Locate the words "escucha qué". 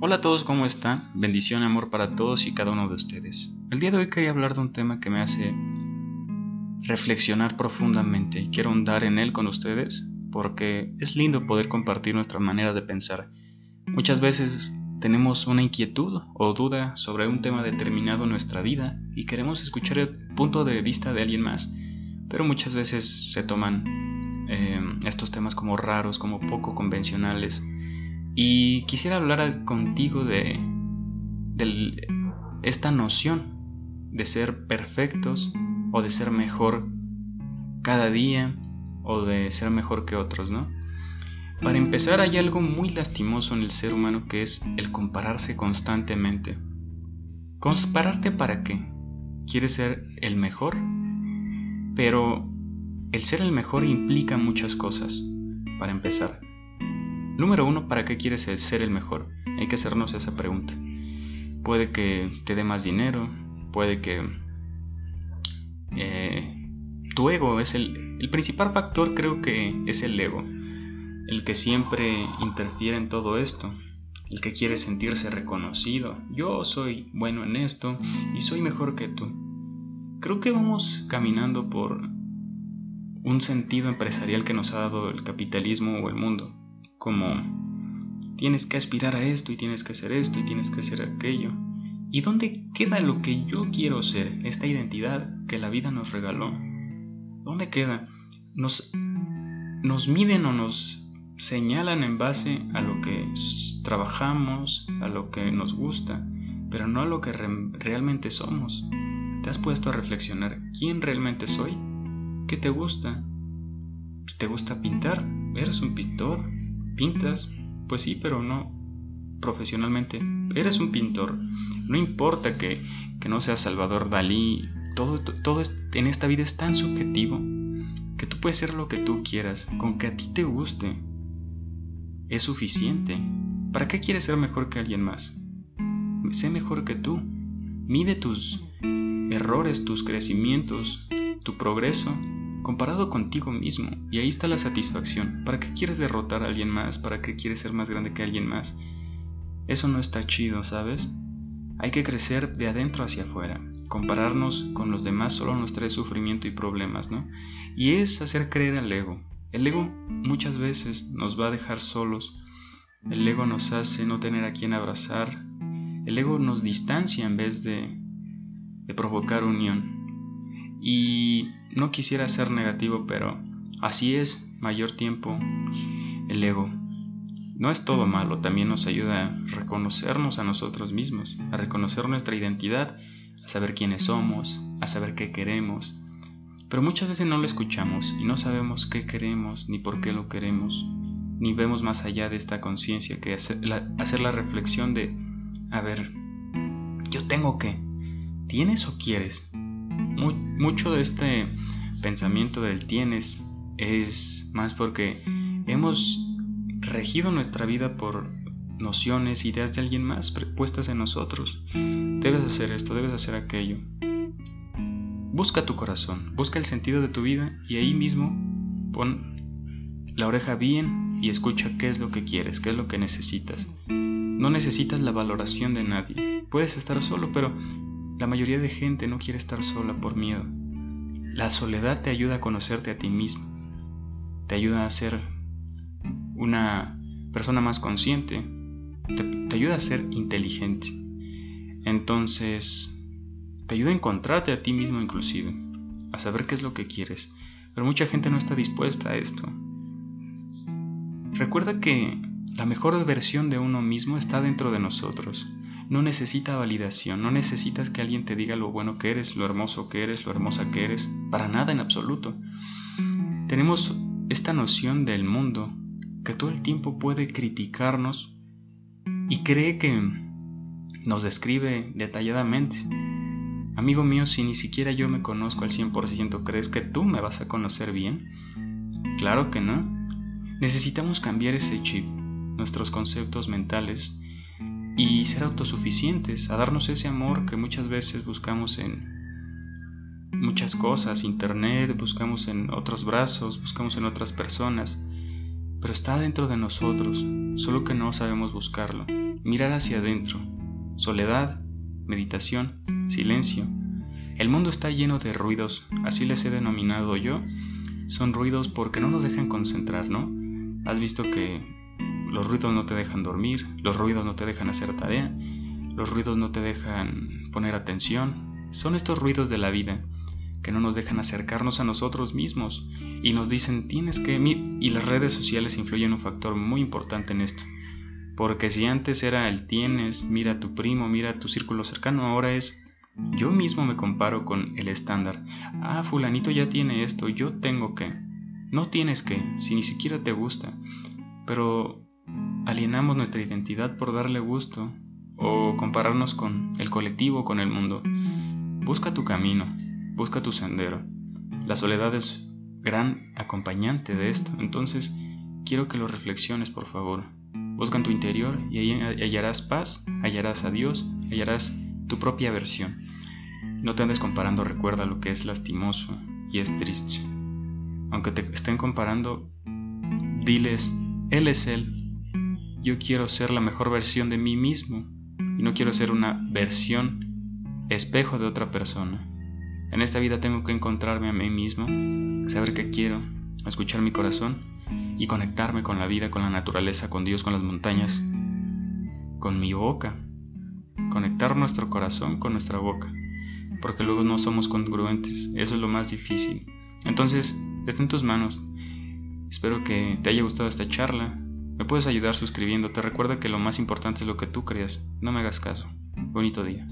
221.30-221.88